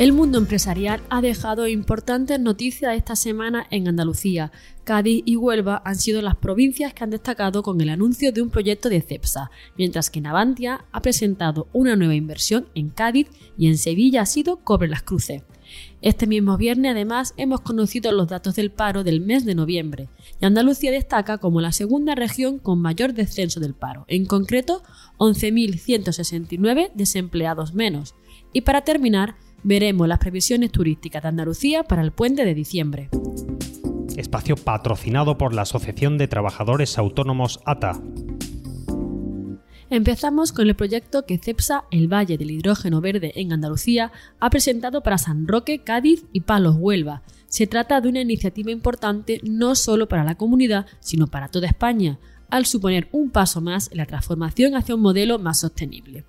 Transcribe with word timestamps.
El 0.00 0.14
mundo 0.14 0.38
empresarial 0.38 1.02
ha 1.10 1.20
dejado 1.20 1.68
importantes 1.68 2.40
noticias 2.40 2.96
esta 2.96 3.16
semana 3.16 3.66
en 3.70 3.86
Andalucía. 3.86 4.50
Cádiz 4.82 5.22
y 5.26 5.36
Huelva 5.36 5.82
han 5.84 5.96
sido 5.96 6.22
las 6.22 6.36
provincias 6.36 6.94
que 6.94 7.04
han 7.04 7.10
destacado 7.10 7.62
con 7.62 7.78
el 7.82 7.90
anuncio 7.90 8.32
de 8.32 8.40
un 8.40 8.48
proyecto 8.48 8.88
de 8.88 9.02
CEPSA, 9.02 9.50
mientras 9.76 10.08
que 10.08 10.22
Navantia 10.22 10.86
ha 10.90 11.02
presentado 11.02 11.68
una 11.74 11.96
nueva 11.96 12.14
inversión 12.14 12.66
en 12.74 12.88
Cádiz 12.88 13.28
y 13.58 13.68
en 13.68 13.76
Sevilla 13.76 14.22
ha 14.22 14.26
sido 14.26 14.60
Cobre 14.64 14.88
las 14.88 15.02
Cruces. 15.02 15.42
Este 16.00 16.26
mismo 16.26 16.56
viernes, 16.56 16.92
además, 16.92 17.34
hemos 17.36 17.60
conocido 17.60 18.10
los 18.10 18.28
datos 18.28 18.54
del 18.54 18.70
paro 18.70 19.04
del 19.04 19.20
mes 19.20 19.44
de 19.44 19.54
noviembre, 19.54 20.08
y 20.40 20.46
Andalucía 20.46 20.92
destaca 20.92 21.36
como 21.36 21.60
la 21.60 21.72
segunda 21.72 22.14
región 22.14 22.58
con 22.58 22.80
mayor 22.80 23.12
descenso 23.12 23.60
del 23.60 23.74
paro, 23.74 24.06
en 24.08 24.24
concreto 24.24 24.82
11.169 25.18 26.90
desempleados 26.94 27.74
menos. 27.74 28.14
Y 28.54 28.62
para 28.62 28.80
terminar, 28.80 29.36
veremos 29.62 30.08
las 30.08 30.18
previsiones 30.18 30.72
turísticas 30.72 31.22
de 31.22 31.28
Andalucía 31.28 31.84
para 31.84 32.02
el 32.02 32.12
puente 32.12 32.44
de 32.44 32.54
diciembre. 32.54 33.08
Espacio 34.16 34.56
patrocinado 34.56 35.38
por 35.38 35.54
la 35.54 35.62
Asociación 35.62 36.18
de 36.18 36.28
Trabajadores 36.28 36.98
Autónomos 36.98 37.60
ATA. 37.64 38.00
Empezamos 39.88 40.52
con 40.52 40.68
el 40.68 40.76
proyecto 40.76 41.26
que 41.26 41.38
CEPSA, 41.38 41.84
el 41.90 42.06
Valle 42.06 42.38
del 42.38 42.52
Hidrógeno 42.52 43.00
Verde 43.00 43.32
en 43.34 43.52
Andalucía, 43.52 44.12
ha 44.38 44.48
presentado 44.48 45.02
para 45.02 45.18
San 45.18 45.48
Roque, 45.48 45.82
Cádiz 45.82 46.26
y 46.32 46.42
Palos, 46.42 46.76
Huelva. 46.78 47.22
Se 47.46 47.66
trata 47.66 48.00
de 48.00 48.08
una 48.08 48.20
iniciativa 48.20 48.70
importante 48.70 49.40
no 49.42 49.74
solo 49.74 50.08
para 50.08 50.22
la 50.22 50.36
comunidad, 50.36 50.86
sino 51.00 51.26
para 51.26 51.48
toda 51.48 51.66
España, 51.66 52.20
al 52.50 52.66
suponer 52.66 53.08
un 53.10 53.30
paso 53.30 53.60
más 53.60 53.90
en 53.90 53.98
la 53.98 54.06
transformación 54.06 54.76
hacia 54.76 54.94
un 54.94 55.00
modelo 55.00 55.40
más 55.40 55.58
sostenible. 55.58 56.24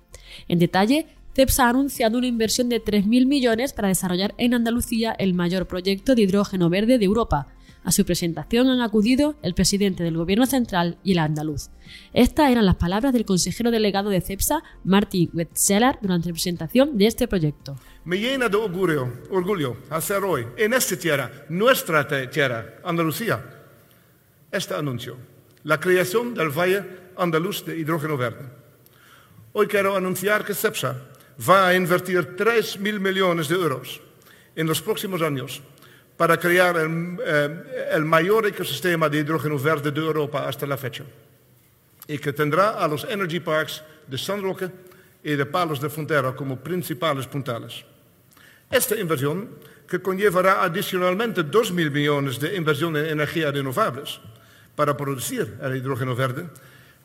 En 0.48 0.58
detalle, 0.58 1.06
CEPSA 1.34 1.64
ha 1.64 1.70
anunciado 1.70 2.18
una 2.18 2.26
inversión 2.26 2.68
de 2.68 2.84
3.000 2.84 3.26
millones 3.26 3.72
para 3.72 3.88
desarrollar 3.88 4.34
en 4.36 4.52
Andalucía 4.52 5.12
el 5.12 5.32
mayor 5.32 5.66
proyecto 5.66 6.14
de 6.14 6.22
hidrógeno 6.22 6.68
verde 6.68 6.98
de 6.98 7.06
Europa. 7.06 7.48
A 7.84 7.90
su 7.90 8.04
presentación 8.04 8.68
han 8.68 8.82
acudido 8.82 9.34
el 9.42 9.54
presidente 9.54 10.04
del 10.04 10.18
Gobierno 10.18 10.44
Central 10.44 10.98
y 11.02 11.12
el 11.12 11.18
andaluz. 11.18 11.70
Estas 12.12 12.50
eran 12.50 12.66
las 12.66 12.76
palabras 12.76 13.14
del 13.14 13.24
consejero 13.24 13.70
delegado 13.70 14.10
de 14.10 14.20
CEPSA, 14.20 14.62
Martin 14.84 15.30
Wetzeler, 15.32 15.98
durante 16.02 16.28
la 16.28 16.34
presentación 16.34 16.98
de 16.98 17.06
este 17.06 17.26
proyecto. 17.26 17.76
Me 18.04 18.18
llena 18.18 18.50
de 18.50 18.56
orgullo, 18.58 19.08
orgullo 19.30 19.78
hacer 19.88 20.22
hoy, 20.22 20.46
en 20.58 20.74
esta 20.74 20.96
tierra, 20.96 21.30
nuestra 21.48 22.06
tierra, 22.30 22.74
Andalucía, 22.84 23.42
este 24.52 24.74
anuncio, 24.74 25.16
la 25.64 25.80
creación 25.80 26.34
del 26.34 26.50
Valle 26.50 26.84
Andaluz 27.16 27.64
de 27.64 27.78
Hidrógeno 27.78 28.18
Verde. 28.18 28.44
Hoy 29.54 29.66
quiero 29.66 29.96
anunciar 29.96 30.44
que 30.44 30.54
CEPSA 30.54 31.11
va 31.48 31.68
a 31.68 31.74
invertir 31.74 32.36
3.000 32.36 33.00
millones 33.00 33.48
de 33.48 33.54
euros 33.54 34.00
en 34.54 34.66
los 34.66 34.80
próximos 34.80 35.22
años 35.22 35.62
para 36.16 36.36
crear 36.36 36.76
el, 36.76 37.18
eh, 37.24 37.88
el, 37.92 38.04
mayor 38.04 38.46
ecosistema 38.46 39.08
de 39.08 39.18
hidrógeno 39.18 39.58
verde 39.58 39.90
de 39.90 40.00
Europa 40.00 40.46
hasta 40.46 40.66
la 40.66 40.76
fecha 40.76 41.04
y 42.06 42.18
que 42.18 42.32
tendrá 42.32 42.70
a 42.70 42.86
los 42.86 43.04
Energy 43.04 43.40
Parks 43.40 43.82
de 44.06 44.18
San 44.18 44.42
Roque 44.42 44.70
y 45.24 45.34
de 45.34 45.46
Palos 45.46 45.80
de 45.80 45.88
Frontera 45.88 46.34
como 46.34 46.58
principales 46.58 47.26
puntales. 47.26 47.84
Esta 48.70 48.96
inversión, 48.96 49.50
que 49.88 50.00
conllevará 50.00 50.62
adicionalmente 50.64 51.44
2.000 51.44 51.90
millones 51.90 52.40
de 52.40 52.56
inversión 52.56 52.96
en 52.96 53.06
energías 53.06 53.52
renovables 53.52 54.20
para 54.74 54.96
producir 54.96 55.58
el 55.60 55.76
hidrógeno 55.76 56.16
verde, 56.16 56.48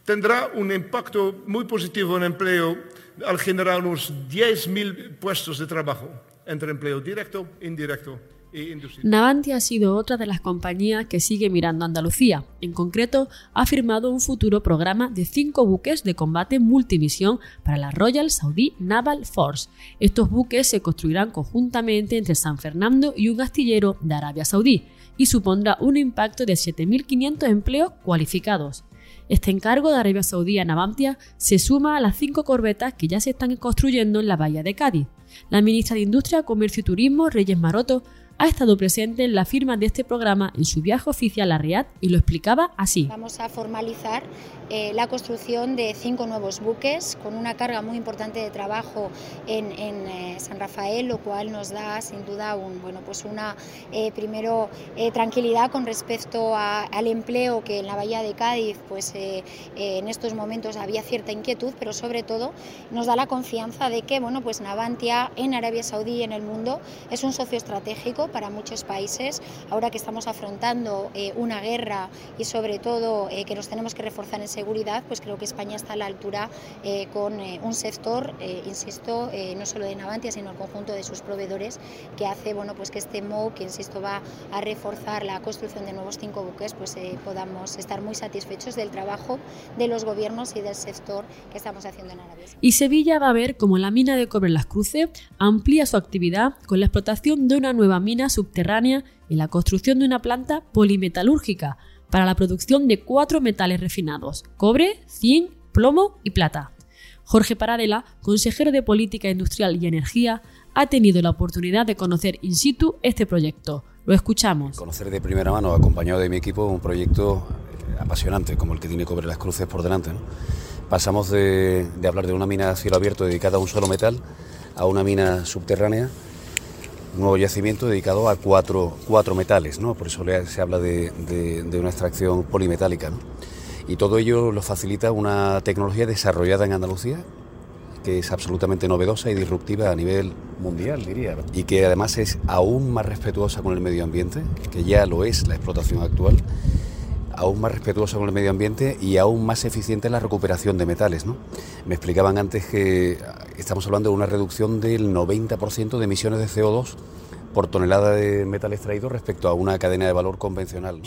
tendrá 0.05 0.47
un 0.53 0.71
impacto 0.71 1.43
muy 1.45 1.65
positivo 1.65 2.15
en 2.17 2.23
empleo 2.23 2.77
al 3.25 3.39
generar 3.39 3.85
unos 3.85 4.13
10.000 4.29 5.17
puestos 5.19 5.59
de 5.59 5.67
trabajo 5.67 6.09
entre 6.45 6.71
empleo 6.71 6.99
directo, 7.01 7.47
indirecto 7.61 8.19
Navanti 9.03 9.51
ha 9.51 9.59
sido 9.59 9.95
otra 9.95 10.17
de 10.17 10.25
las 10.25 10.39
compañías 10.39 11.05
que 11.05 11.19
sigue 11.19 11.49
mirando 11.49 11.85
Andalucía. 11.85 12.45
En 12.61 12.71
concreto, 12.71 13.27
ha 13.53 13.65
firmado 13.65 14.09
un 14.09 14.21
futuro 14.21 14.63
programa 14.63 15.09
de 15.09 15.25
cinco 15.25 15.65
buques 15.65 16.03
de 16.03 16.15
combate 16.15 16.59
multimisión 16.59 17.39
para 17.63 17.77
la 17.77 17.91
Royal 17.91 18.31
Saudi 18.31 18.73
Naval 18.79 19.25
Force. 19.25 19.69
Estos 19.99 20.29
buques 20.29 20.67
se 20.67 20.81
construirán 20.81 21.31
conjuntamente 21.31 22.17
entre 22.17 22.35
San 22.35 22.57
Fernando 22.57 23.13
y 23.15 23.29
un 23.29 23.41
astillero 23.41 23.97
de 24.01 24.15
Arabia 24.15 24.45
Saudí 24.45 24.85
y 25.17 25.25
supondrá 25.25 25.77
un 25.81 25.97
impacto 25.97 26.45
de 26.45 26.53
7.500 26.53 27.49
empleos 27.49 27.91
cualificados. 28.03 28.85
Este 29.29 29.51
encargo 29.51 29.91
de 29.91 29.97
Arabia 29.97 30.23
Saudí 30.23 30.59
a 30.59 30.65
Navantia 30.65 31.17
se 31.37 31.59
suma 31.59 31.97
a 31.97 31.99
las 31.99 32.15
cinco 32.15 32.43
corbetas 32.43 32.93
que 32.93 33.07
ya 33.07 33.19
se 33.19 33.31
están 33.31 33.55
construyendo 33.57 34.19
en 34.19 34.27
la 34.27 34.37
bahía 34.37 34.63
de 34.63 34.73
Cádiz. 34.73 35.07
La 35.49 35.61
ministra 35.61 35.95
de 35.95 36.01
Industria, 36.01 36.43
Comercio 36.43 36.81
y 36.81 36.83
Turismo, 36.83 37.29
Reyes 37.29 37.57
Maroto, 37.57 38.03
ha 38.39 38.47
estado 38.47 38.77
presente 38.77 39.23
en 39.23 39.33
la 39.33 39.45
firma 39.45 39.77
de 39.77 39.87
este 39.87 40.03
programa 40.03 40.53
en 40.55 40.65
su 40.65 40.81
viaje 40.81 41.09
oficial 41.09 41.51
a 41.51 41.57
Riad 41.57 41.87
y 42.01 42.09
lo 42.09 42.17
explicaba 42.17 42.71
así. 42.77 43.07
Vamos 43.09 43.39
a 43.39 43.49
formalizar 43.49 44.23
eh, 44.69 44.91
la 44.93 45.07
construcción 45.07 45.75
de 45.75 45.95
cinco 45.95 46.27
nuevos 46.27 46.59
buques 46.59 47.17
con 47.23 47.35
una 47.35 47.55
carga 47.55 47.81
muy 47.81 47.97
importante 47.97 48.39
de 48.39 48.49
trabajo 48.49 49.09
en, 49.47 49.71
eh, 49.71 50.35
San 50.39 50.59
Rafael, 50.59 51.07
lo 51.07 51.17
cual 51.19 51.51
nos 51.51 51.69
da 51.71 52.01
sin 52.01 52.25
duda 52.25 52.55
un, 52.55 52.81
bueno, 52.81 52.99
pues 53.05 53.25
una 53.25 53.55
eh, 53.91 54.11
primero 54.11 54.69
tranquilidad 55.13 55.71
con 55.71 55.85
respecto 55.85 56.55
al 56.55 57.07
empleo 57.07 57.63
que 57.63 57.79
en 57.79 57.87
la 57.87 57.95
bahía 57.95 58.21
de 58.21 58.33
Cádiz 58.33 58.77
pues, 58.89 59.13
en 59.15 60.07
estos 60.07 60.33
momentos 60.33 60.75
había 60.75 61.01
cierta 61.01 61.31
inquietud, 61.31 61.73
pero 61.79 61.93
sobre 61.93 62.23
todo 62.23 62.51
nos 62.91 63.05
da 63.05 63.15
la 63.15 63.27
confianza 63.27 63.89
de 63.89 64.01
que 64.01 64.19
bueno, 64.19 64.41
pues 64.41 64.61
Navantia 64.61 65.31
en 65.35 65.53
Arabia 65.53 65.83
Saudí 65.83 66.17
y 66.17 66.23
en 66.23 66.31
el 66.31 66.41
mundo 66.41 66.79
es 67.09 67.23
un 67.23 67.33
socio 67.33 67.57
estratégico 67.57 68.26
para 68.27 68.49
muchos 68.49 68.83
países, 68.83 69.41
ahora 69.69 69.89
que 69.89 69.97
estamos 69.97 70.27
afrontando 70.27 71.09
eh, 71.13 71.33
una 71.35 71.61
guerra 71.61 72.09
y 72.37 72.45
sobre 72.45 72.79
todo 72.79 73.29
eh, 73.29 73.45
que 73.45 73.55
nos 73.55 73.67
tenemos 73.67 73.95
que 73.95 74.03
reforzar 74.03 74.41
en 74.41 74.47
seguridad, 74.47 75.03
pues 75.07 75.21
creo 75.21 75.37
que 75.37 75.45
España 75.45 75.75
está 75.75 75.93
a 75.93 75.95
la 75.95 76.05
altura 76.05 76.49
eh, 76.83 77.07
con 77.13 77.37
un 77.37 77.73
sector, 77.73 78.33
insisto, 78.65 79.29
no 79.57 79.65
solo 79.65 79.85
de 79.85 79.95
Navantia, 79.95 80.31
sino 80.31 80.51
el 80.51 80.57
conjunto 80.57 80.93
de 80.93 81.03
sus 81.03 81.21
proveedores, 81.21 81.79
que 82.15 82.25
hace 82.25 82.53
bueno, 82.53 82.73
pues 82.75 82.91
que 82.91 82.99
este 82.99 83.21
MOU, 83.21 83.53
que 83.53 83.63
insisto 83.63 84.01
va 84.01 84.21
a 84.51 84.61
reforzar 84.61 85.23
la 85.23 85.41
construcción 85.41 85.85
de 85.85 85.93
nuevos 85.93 86.17
cinco 86.17 86.43
buques, 86.43 86.73
pues 86.73 86.95
podamos 87.23 87.77
estar 87.77 88.01
muy 88.01 88.15
satisfechos 88.15 88.75
del 88.75 88.89
trabajo 88.89 89.39
de 89.77 89.87
los 89.87 90.05
gobiernos 90.05 90.55
y 90.55 90.61
del 90.61 90.75
sector 90.75 91.25
que 91.51 91.57
estamos 91.57 91.85
haciendo 91.85 92.13
en 92.13 92.19
Arabia. 92.19 92.45
Y 92.61 92.73
Sevilla 92.73 93.19
va 93.19 93.29
a 93.29 93.33
ver 93.33 93.57
cómo 93.57 93.77
la 93.77 93.91
mina 93.91 94.15
de 94.15 94.27
cobre 94.27 94.49
Las 94.49 94.65
Cruces 94.65 95.09
amplía 95.37 95.85
su 95.85 95.97
actividad 95.97 96.55
con 96.65 96.79
la 96.79 96.87
explotación 96.87 97.47
de 97.47 97.57
una 97.57 97.73
nueva 97.73 97.99
mina 97.99 98.16
subterránea 98.29 99.03
y 99.29 99.35
la 99.35 99.47
construcción 99.47 99.99
de 99.99 100.05
una 100.05 100.21
planta 100.21 100.63
polimetalúrgica 100.73 101.77
para 102.09 102.25
la 102.25 102.35
producción 102.35 102.87
de 102.87 103.01
cuatro 103.01 103.41
metales 103.41 103.79
refinados, 103.79 104.43
cobre, 104.57 105.01
zinc, 105.07 105.51
plomo 105.71 106.19
y 106.23 106.31
plata. 106.31 106.71
Jorge 107.23 107.55
Paradela, 107.55 108.05
consejero 108.21 108.71
de 108.71 108.81
Política 108.81 109.29
Industrial 109.29 109.75
y 109.81 109.87
Energía, 109.87 110.41
ha 110.73 110.87
tenido 110.87 111.21
la 111.21 111.31
oportunidad 111.31 111.85
de 111.85 111.95
conocer 111.95 112.39
in 112.41 112.55
situ 112.55 112.95
este 113.03 113.25
proyecto. 113.25 113.83
Lo 114.05 114.13
escuchamos. 114.13 114.77
Conocer 114.77 115.09
de 115.09 115.19
primera 115.19 115.51
mano, 115.51 115.73
acompañado 115.73 116.19
de 116.19 116.29
mi 116.29 116.37
equipo, 116.37 116.65
un 116.65 116.79
proyecto 116.79 117.45
eh, 117.89 117.95
apasionante 117.99 118.55
como 118.55 118.73
el 118.73 118.79
que 118.79 118.87
tiene 118.87 119.03
Cobre 119.03 119.27
Las 119.27 119.37
Cruces 119.37 119.67
por 119.67 119.83
delante. 119.83 120.11
Pasamos 120.89 121.29
de, 121.29 121.85
de 121.99 122.07
hablar 122.07 122.27
de 122.27 122.33
una 122.33 122.47
mina 122.47 122.69
a 122.69 122.75
cielo 122.77 122.95
abierto 122.95 123.25
dedicada 123.25 123.57
a 123.57 123.59
un 123.59 123.67
solo 123.67 123.87
metal 123.87 124.21
a 124.77 124.85
una 124.85 125.03
mina 125.03 125.45
subterránea 125.45 126.09
nuevo 127.17 127.37
yacimiento 127.37 127.87
dedicado 127.87 128.29
a 128.29 128.35
cuatro, 128.35 128.97
cuatro 129.07 129.35
metales, 129.35 129.79
¿no? 129.79 129.93
por 129.93 130.07
eso 130.07 130.23
se 130.45 130.61
habla 130.61 130.79
de, 130.79 131.11
una 131.79 131.89
extracción 131.89 132.43
polimetálica. 132.43 133.11
Y 133.87 133.95
todo 133.95 134.17
ello 134.17 134.51
lo 134.51 134.61
facilita 134.61 135.11
una 135.11 135.61
tecnología 135.61 136.05
desarrollada 136.05 136.65
en 136.65 136.73
Andalucía, 136.73 137.23
que 138.03 138.19
es 138.19 138.31
absolutamente 138.31 138.87
novedosa 138.87 139.31
y 139.31 139.35
disruptiva 139.35 139.89
a 139.91 139.95
nivel 139.95 140.33
mundial, 140.59 141.05
diría, 141.05 141.37
y 141.53 141.63
que 141.63 141.85
además 141.85 142.17
es 142.17 142.37
aún 142.47 142.91
más 142.91 143.05
respetuosa 143.05 143.61
con 143.61 143.73
el 143.73 143.81
medio 143.81 144.03
ambiente, 144.03 144.41
que 144.71 144.83
ya 144.83 145.05
lo 145.05 145.23
es 145.23 145.47
la 145.47 145.55
explotación 145.55 146.01
actual, 146.01 146.37
aún 147.37 147.61
más 147.61 147.71
respetuosa 147.71 148.17
con 148.17 148.27
el 148.27 148.33
medio 148.33 148.49
ambiente 148.49 148.97
y 148.99 149.17
aún 149.17 149.45
más 149.45 149.63
eficiente 149.63 150.07
en 150.07 150.13
la 150.13 150.19
recuperación 150.19 150.77
de 150.77 150.85
metales. 150.85 151.25
¿no? 151.25 151.37
Me 151.85 151.95
explicaban 151.95 152.37
antes 152.37 152.65
que 152.65 153.17
estamos 153.57 153.85
hablando 153.85 154.09
de 154.09 154.15
una 154.15 154.25
reducción 154.25 154.79
del 154.79 155.13
90% 155.13 155.97
de 155.97 156.03
emisiones 156.03 156.39
de 156.39 156.45
CO2 156.45 156.95
por 157.53 157.67
tonelada 157.67 158.11
de 158.11 158.45
metal 158.45 158.73
extraído 158.73 159.09
respecto 159.09 159.47
a 159.49 159.53
una 159.53 159.79
cadena 159.79 160.05
de 160.05 160.13
valor 160.13 160.37
convencional. 160.37 161.01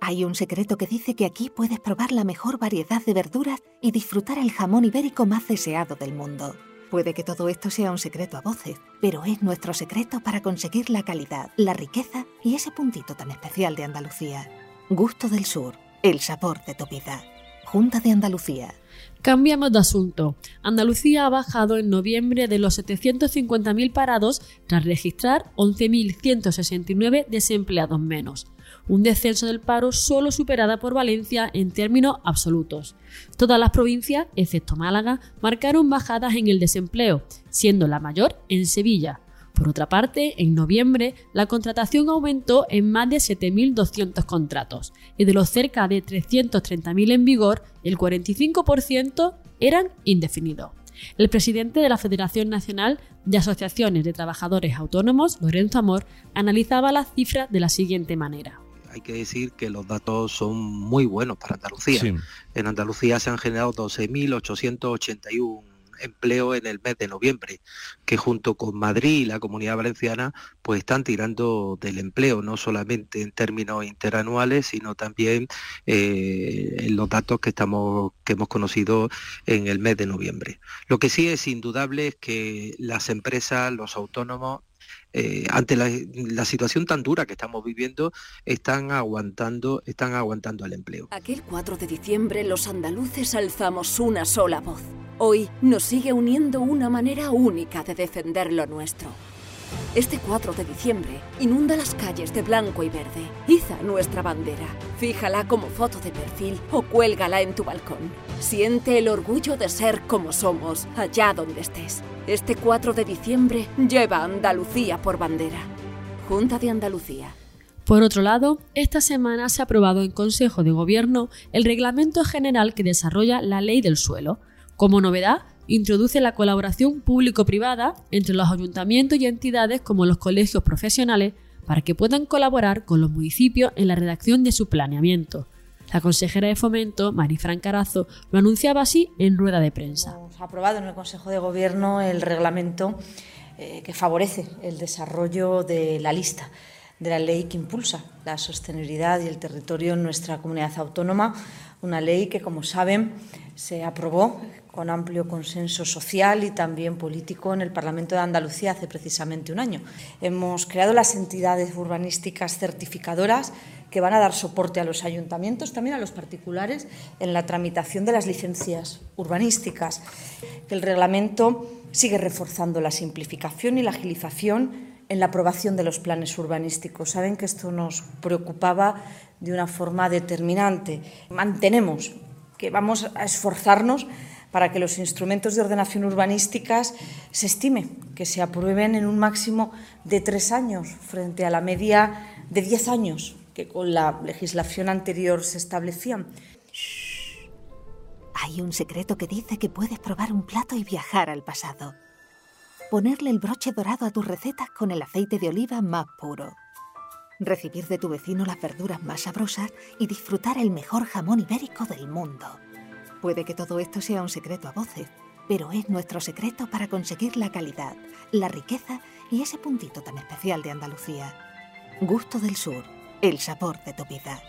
Hay 0.00 0.24
un 0.24 0.34
secreto 0.34 0.76
que 0.76 0.86
dice 0.86 1.14
que 1.14 1.24
aquí 1.24 1.48
puedes 1.48 1.78
probar 1.78 2.10
la 2.10 2.24
mejor 2.24 2.58
variedad 2.58 3.00
de 3.04 3.14
verduras 3.14 3.60
y 3.80 3.92
disfrutar 3.92 4.38
el 4.38 4.50
jamón 4.50 4.84
ibérico 4.84 5.26
más 5.26 5.46
deseado 5.46 5.94
del 5.94 6.12
mundo. 6.12 6.56
Puede 6.90 7.14
que 7.14 7.22
todo 7.22 7.48
esto 7.48 7.70
sea 7.70 7.90
un 7.90 7.98
secreto 7.98 8.36
a 8.36 8.40
voces, 8.40 8.76
pero 9.00 9.24
es 9.24 9.42
nuestro 9.42 9.72
secreto 9.72 10.20
para 10.20 10.42
conseguir 10.42 10.90
la 10.90 11.04
calidad, 11.04 11.50
la 11.56 11.72
riqueza 11.72 12.26
y 12.42 12.54
ese 12.54 12.70
puntito 12.70 13.14
tan 13.14 13.30
especial 13.30 13.76
de 13.76 13.84
Andalucía. 13.84 14.50
Gusto 14.90 15.28
del 15.28 15.44
Sur, 15.44 15.76
el 16.02 16.20
sabor 16.20 16.64
de 16.66 16.74
tu 16.74 16.86
vida. 16.86 17.22
Junta 17.64 18.00
de 18.00 18.10
Andalucía. 18.10 18.74
Cambiamos 19.22 19.70
de 19.70 19.78
asunto. 19.78 20.34
Andalucía 20.62 21.26
ha 21.26 21.30
bajado 21.30 21.76
en 21.76 21.90
noviembre 21.90 22.48
de 22.48 22.58
los 22.58 22.78
750.000 22.78 23.92
parados 23.92 24.42
tras 24.66 24.84
registrar 24.84 25.52
11.169 25.56 27.26
desempleados 27.28 28.00
menos 28.00 28.48
un 28.88 29.02
descenso 29.02 29.46
del 29.46 29.60
paro 29.60 29.92
solo 29.92 30.30
superada 30.30 30.78
por 30.78 30.94
Valencia 30.94 31.50
en 31.52 31.70
términos 31.70 32.16
absolutos. 32.24 32.96
Todas 33.36 33.58
las 33.58 33.70
provincias, 33.70 34.26
excepto 34.36 34.76
Málaga, 34.76 35.20
marcaron 35.40 35.88
bajadas 35.88 36.34
en 36.34 36.48
el 36.48 36.58
desempleo, 36.58 37.22
siendo 37.50 37.86
la 37.86 38.00
mayor 38.00 38.36
en 38.48 38.66
Sevilla. 38.66 39.20
Por 39.62 39.68
otra 39.68 39.88
parte, 39.88 40.42
en 40.42 40.56
noviembre, 40.56 41.14
la 41.32 41.46
contratación 41.46 42.08
aumentó 42.08 42.66
en 42.68 42.90
más 42.90 43.08
de 43.08 43.18
7.200 43.18 44.24
contratos, 44.24 44.92
y 45.16 45.24
de 45.24 45.34
los 45.34 45.50
cerca 45.50 45.86
de 45.86 46.04
330.000 46.04 47.12
en 47.12 47.24
vigor, 47.24 47.62
el 47.84 47.96
45% 47.96 49.34
eran 49.60 49.86
indefinidos. 50.02 50.72
El 51.16 51.28
presidente 51.28 51.78
de 51.78 51.88
la 51.88 51.96
Federación 51.96 52.48
Nacional 52.48 52.98
de 53.24 53.38
Asociaciones 53.38 54.02
de 54.02 54.12
Trabajadores 54.12 54.74
Autónomos, 54.74 55.40
Lorenzo 55.40 55.78
Amor, 55.78 56.06
analizaba 56.34 56.90
las 56.90 57.14
cifras 57.14 57.48
de 57.48 57.60
la 57.60 57.68
siguiente 57.68 58.16
manera 58.16 58.58
hay 58.92 59.00
que 59.00 59.14
decir 59.14 59.52
que 59.52 59.70
los 59.70 59.86
datos 59.86 60.32
son 60.32 60.54
muy 60.54 61.06
buenos 61.06 61.38
para 61.38 61.54
Andalucía. 61.54 62.02
En 62.54 62.66
Andalucía 62.66 63.18
se 63.20 63.30
han 63.30 63.38
generado 63.38 63.72
12.881 63.72 65.71
empleos 66.02 66.56
en 66.56 66.66
el 66.66 66.80
mes 66.82 66.96
de 66.98 67.08
noviembre, 67.08 67.60
que 68.04 68.16
junto 68.16 68.56
con 68.56 68.76
Madrid 68.78 69.22
y 69.22 69.24
la 69.24 69.40
Comunidad 69.40 69.76
Valenciana 69.76 70.34
pues 70.62 70.78
están 70.78 71.04
tirando 71.04 71.78
del 71.80 71.98
empleo, 71.98 72.42
no 72.42 72.56
solamente 72.56 73.22
en 73.22 73.32
términos 73.32 73.84
interanuales, 73.84 74.66
sino 74.66 74.94
también 74.94 75.48
eh, 75.86 76.76
en 76.78 76.96
los 76.96 77.08
datos 77.08 77.40
que, 77.40 77.50
estamos, 77.50 78.12
que 78.24 78.34
hemos 78.34 78.48
conocido 78.48 79.08
en 79.46 79.66
el 79.66 79.78
mes 79.78 79.96
de 79.96 80.06
noviembre. 80.06 80.60
Lo 80.88 80.98
que 80.98 81.08
sí 81.08 81.28
es 81.28 81.46
indudable 81.46 82.08
es 82.08 82.16
que 82.16 82.74
las 82.78 83.08
empresas, 83.08 83.72
los 83.72 83.96
autónomos, 83.96 84.60
eh, 85.12 85.46
ante 85.50 85.76
la, 85.76 86.44
situación 86.44 86.86
tan 86.86 87.02
dura 87.02 87.26
que 87.26 87.32
estamos 87.32 87.64
viviendo, 87.64 88.12
están 88.44 88.90
aguantando, 88.90 89.82
están 89.86 90.14
aguantando 90.14 90.64
el 90.64 90.72
empleo. 90.72 91.08
Aquel 91.10 91.42
4 91.42 91.76
de 91.76 91.86
diciembre 91.86 92.44
los 92.44 92.66
andaluces 92.66 93.34
alzamos 93.34 94.00
una 94.00 94.24
sola 94.24 94.60
voz. 94.60 94.82
Hoy 95.18 95.48
nos 95.60 95.84
sigue 95.84 96.12
uniendo 96.12 96.60
una 96.60 96.90
manera 96.90 97.30
única 97.30 97.82
de 97.84 97.94
defender 97.94 98.52
lo 98.52 98.66
nuestro. 98.66 99.08
Este 99.94 100.18
4 100.26 100.54
de 100.54 100.64
diciembre, 100.64 101.20
inunda 101.38 101.76
las 101.76 101.94
calles 101.94 102.32
de 102.32 102.40
blanco 102.40 102.82
y 102.82 102.88
verde. 102.88 103.28
Iza 103.46 103.76
nuestra 103.82 104.22
bandera. 104.22 104.66
Fíjala 104.96 105.46
como 105.46 105.66
foto 105.66 106.00
de 106.00 106.10
perfil 106.10 106.58
o 106.70 106.80
cuélgala 106.80 107.42
en 107.42 107.54
tu 107.54 107.62
balcón. 107.62 107.98
Siente 108.40 108.96
el 108.96 109.08
orgullo 109.08 109.58
de 109.58 109.68
ser 109.68 110.00
como 110.06 110.32
somos, 110.32 110.88
allá 110.96 111.34
donde 111.34 111.60
estés. 111.60 112.02
Este 112.26 112.56
4 112.56 112.94
de 112.94 113.04
diciembre 113.04 113.68
lleva 113.76 114.24
Andalucía 114.24 114.96
por 115.02 115.18
bandera. 115.18 115.60
Junta 116.26 116.58
de 116.58 116.70
Andalucía. 116.70 117.34
Por 117.84 118.02
otro 118.02 118.22
lado, 118.22 118.60
esta 118.74 119.02
semana 119.02 119.50
se 119.50 119.60
ha 119.60 119.64
aprobado 119.64 120.02
en 120.02 120.10
Consejo 120.10 120.64
de 120.64 120.70
Gobierno 120.70 121.28
el 121.52 121.64
Reglamento 121.64 122.24
General 122.24 122.72
que 122.72 122.82
desarrolla 122.82 123.42
la 123.42 123.60
Ley 123.60 123.82
del 123.82 123.98
Suelo. 123.98 124.40
Como 124.76 125.02
novedad, 125.02 125.42
introduce 125.66 126.20
la 126.20 126.34
colaboración 126.34 127.00
público-privada 127.00 127.94
entre 128.10 128.34
los 128.34 128.50
ayuntamientos 128.50 129.18
y 129.18 129.26
entidades 129.26 129.80
como 129.80 130.06
los 130.06 130.18
colegios 130.18 130.62
profesionales 130.62 131.34
para 131.66 131.80
que 131.80 131.94
puedan 131.94 132.26
colaborar 132.26 132.84
con 132.84 133.00
los 133.00 133.10
municipios 133.10 133.72
en 133.76 133.88
la 133.88 133.94
redacción 133.94 134.44
de 134.44 134.52
su 134.52 134.68
planeamiento. 134.68 135.46
La 135.92 136.00
consejera 136.00 136.48
de 136.48 136.56
Fomento, 136.56 137.12
Marifran 137.12 137.60
Carazo, 137.60 138.08
lo 138.30 138.38
anunciaba 138.38 138.80
así 138.80 139.10
en 139.18 139.36
rueda 139.36 139.60
de 139.60 139.70
prensa. 139.70 140.14
Hemos 140.16 140.40
aprobado 140.40 140.78
en 140.78 140.84
el 140.84 140.94
Consejo 140.94 141.30
de 141.30 141.38
Gobierno 141.38 142.00
el 142.00 142.22
reglamento 142.22 142.98
eh, 143.58 143.82
que 143.84 143.92
favorece 143.92 144.46
el 144.62 144.78
desarrollo 144.78 145.62
de 145.62 146.00
la 146.00 146.12
lista 146.12 146.48
de 147.02 147.10
la 147.10 147.18
ley 147.18 147.44
que 147.44 147.56
impulsa 147.56 148.04
la 148.24 148.38
sostenibilidad 148.38 149.20
y 149.20 149.26
el 149.26 149.38
territorio 149.38 149.94
en 149.94 150.04
nuestra 150.04 150.38
comunidad 150.38 150.70
autónoma, 150.76 151.34
una 151.80 152.00
ley 152.00 152.28
que, 152.28 152.40
como 152.40 152.62
saben, 152.62 153.12
se 153.56 153.82
aprobó 153.82 154.40
con 154.72 154.88
amplio 154.88 155.28
consenso 155.28 155.84
social 155.84 156.44
y 156.44 156.50
también 156.50 156.96
político 156.96 157.52
en 157.52 157.60
el 157.60 157.72
Parlamento 157.72 158.14
de 158.14 158.22
Andalucía 158.22 158.72
hace 158.72 158.88
precisamente 158.88 159.52
un 159.52 159.60
año. 159.60 159.82
Hemos 160.22 160.64
creado 160.64 160.94
las 160.94 161.14
entidades 161.14 161.76
urbanísticas 161.76 162.58
certificadoras 162.58 163.52
que 163.90 164.00
van 164.00 164.14
a 164.14 164.18
dar 164.18 164.32
soporte 164.32 164.80
a 164.80 164.84
los 164.84 165.04
ayuntamientos, 165.04 165.74
también 165.74 165.94
a 165.94 166.00
los 166.00 166.10
particulares, 166.10 166.88
en 167.20 167.34
la 167.34 167.44
tramitación 167.44 168.06
de 168.06 168.12
las 168.12 168.26
licencias 168.26 169.02
urbanísticas. 169.16 170.02
El 170.70 170.80
reglamento 170.80 171.70
sigue 171.90 172.16
reforzando 172.16 172.80
la 172.80 172.90
simplificación 172.90 173.76
y 173.76 173.82
la 173.82 173.90
agilización 173.90 174.92
en 175.10 175.20
la 175.20 175.26
aprobación 175.26 175.76
de 175.76 175.84
los 175.84 175.98
planes 175.98 176.38
urbanísticos. 176.38 177.10
Saben 177.10 177.36
que 177.36 177.44
esto 177.44 177.70
nos 177.70 178.04
preocupaba 178.22 179.04
de 179.40 179.52
una 179.52 179.66
forma 179.66 180.08
determinante. 180.08 181.02
Mantenemos 181.28 182.12
que 182.56 182.70
vamos 182.70 183.10
a 183.14 183.24
esforzarnos 183.24 184.06
para 184.52 184.70
que 184.70 184.78
los 184.78 184.98
instrumentos 184.98 185.56
de 185.56 185.62
ordenación 185.62 186.04
urbanísticas 186.04 186.94
se 187.32 187.46
estime 187.46 187.88
que 188.14 188.26
se 188.26 188.42
aprueben 188.42 188.94
en 188.94 189.06
un 189.06 189.18
máximo 189.18 189.72
de 190.04 190.20
tres 190.20 190.52
años 190.52 190.86
frente 190.88 191.44
a 191.44 191.50
la 191.50 191.60
media 191.60 192.44
de 192.50 192.62
diez 192.62 192.86
años 192.86 193.34
que 193.54 193.66
con 193.66 193.92
la 193.92 194.20
legislación 194.22 194.88
anterior 194.88 195.42
se 195.42 195.58
establecían. 195.58 196.26
Hay 198.34 198.60
un 198.60 198.72
secreto 198.72 199.16
que 199.16 199.26
dice 199.26 199.58
que 199.58 199.68
puedes 199.68 199.98
probar 199.98 200.32
un 200.32 200.44
plato 200.44 200.76
y 200.76 200.84
viajar 200.84 201.30
al 201.30 201.42
pasado. 201.42 201.94
Ponerle 202.90 203.30
el 203.30 203.38
broche 203.38 203.72
dorado 203.72 204.04
a 204.04 204.10
tus 204.10 204.26
recetas 204.26 204.68
con 204.70 204.90
el 204.90 205.00
aceite 205.00 205.38
de 205.38 205.48
oliva 205.48 205.80
más 205.80 206.06
puro. 206.18 206.54
Recibir 207.40 207.86
de 207.88 207.98
tu 207.98 208.08
vecino 208.08 208.44
las 208.44 208.60
verduras 208.60 209.02
más 209.02 209.22
sabrosas 209.22 209.72
y 209.98 210.06
disfrutar 210.06 210.58
el 210.58 210.70
mejor 210.70 211.06
jamón 211.06 211.40
ibérico 211.40 211.84
del 211.86 212.08
mundo. 212.08 212.46
Puede 213.22 213.44
que 213.44 213.54
todo 213.54 213.78
esto 213.78 214.00
sea 214.00 214.20
un 214.20 214.28
secreto 214.28 214.66
a 214.66 214.72
voces, 214.72 215.06
pero 215.48 215.70
es 215.70 215.88
nuestro 215.88 216.20
secreto 216.20 216.68
para 216.68 216.88
conseguir 216.88 217.36
la 217.36 217.52
calidad, 217.52 217.96
la 218.32 218.48
riqueza 218.48 219.00
y 219.30 219.42
ese 219.42 219.58
puntito 219.58 220.02
tan 220.02 220.18
especial 220.18 220.60
de 220.62 220.72
Andalucía. 220.72 221.32
Gusto 222.00 222.40
del 222.40 222.56
Sur, 222.56 222.82
el 223.20 223.38
sabor 223.38 223.78
de 223.84 223.92
tu 223.92 224.04
vida. 224.06 224.42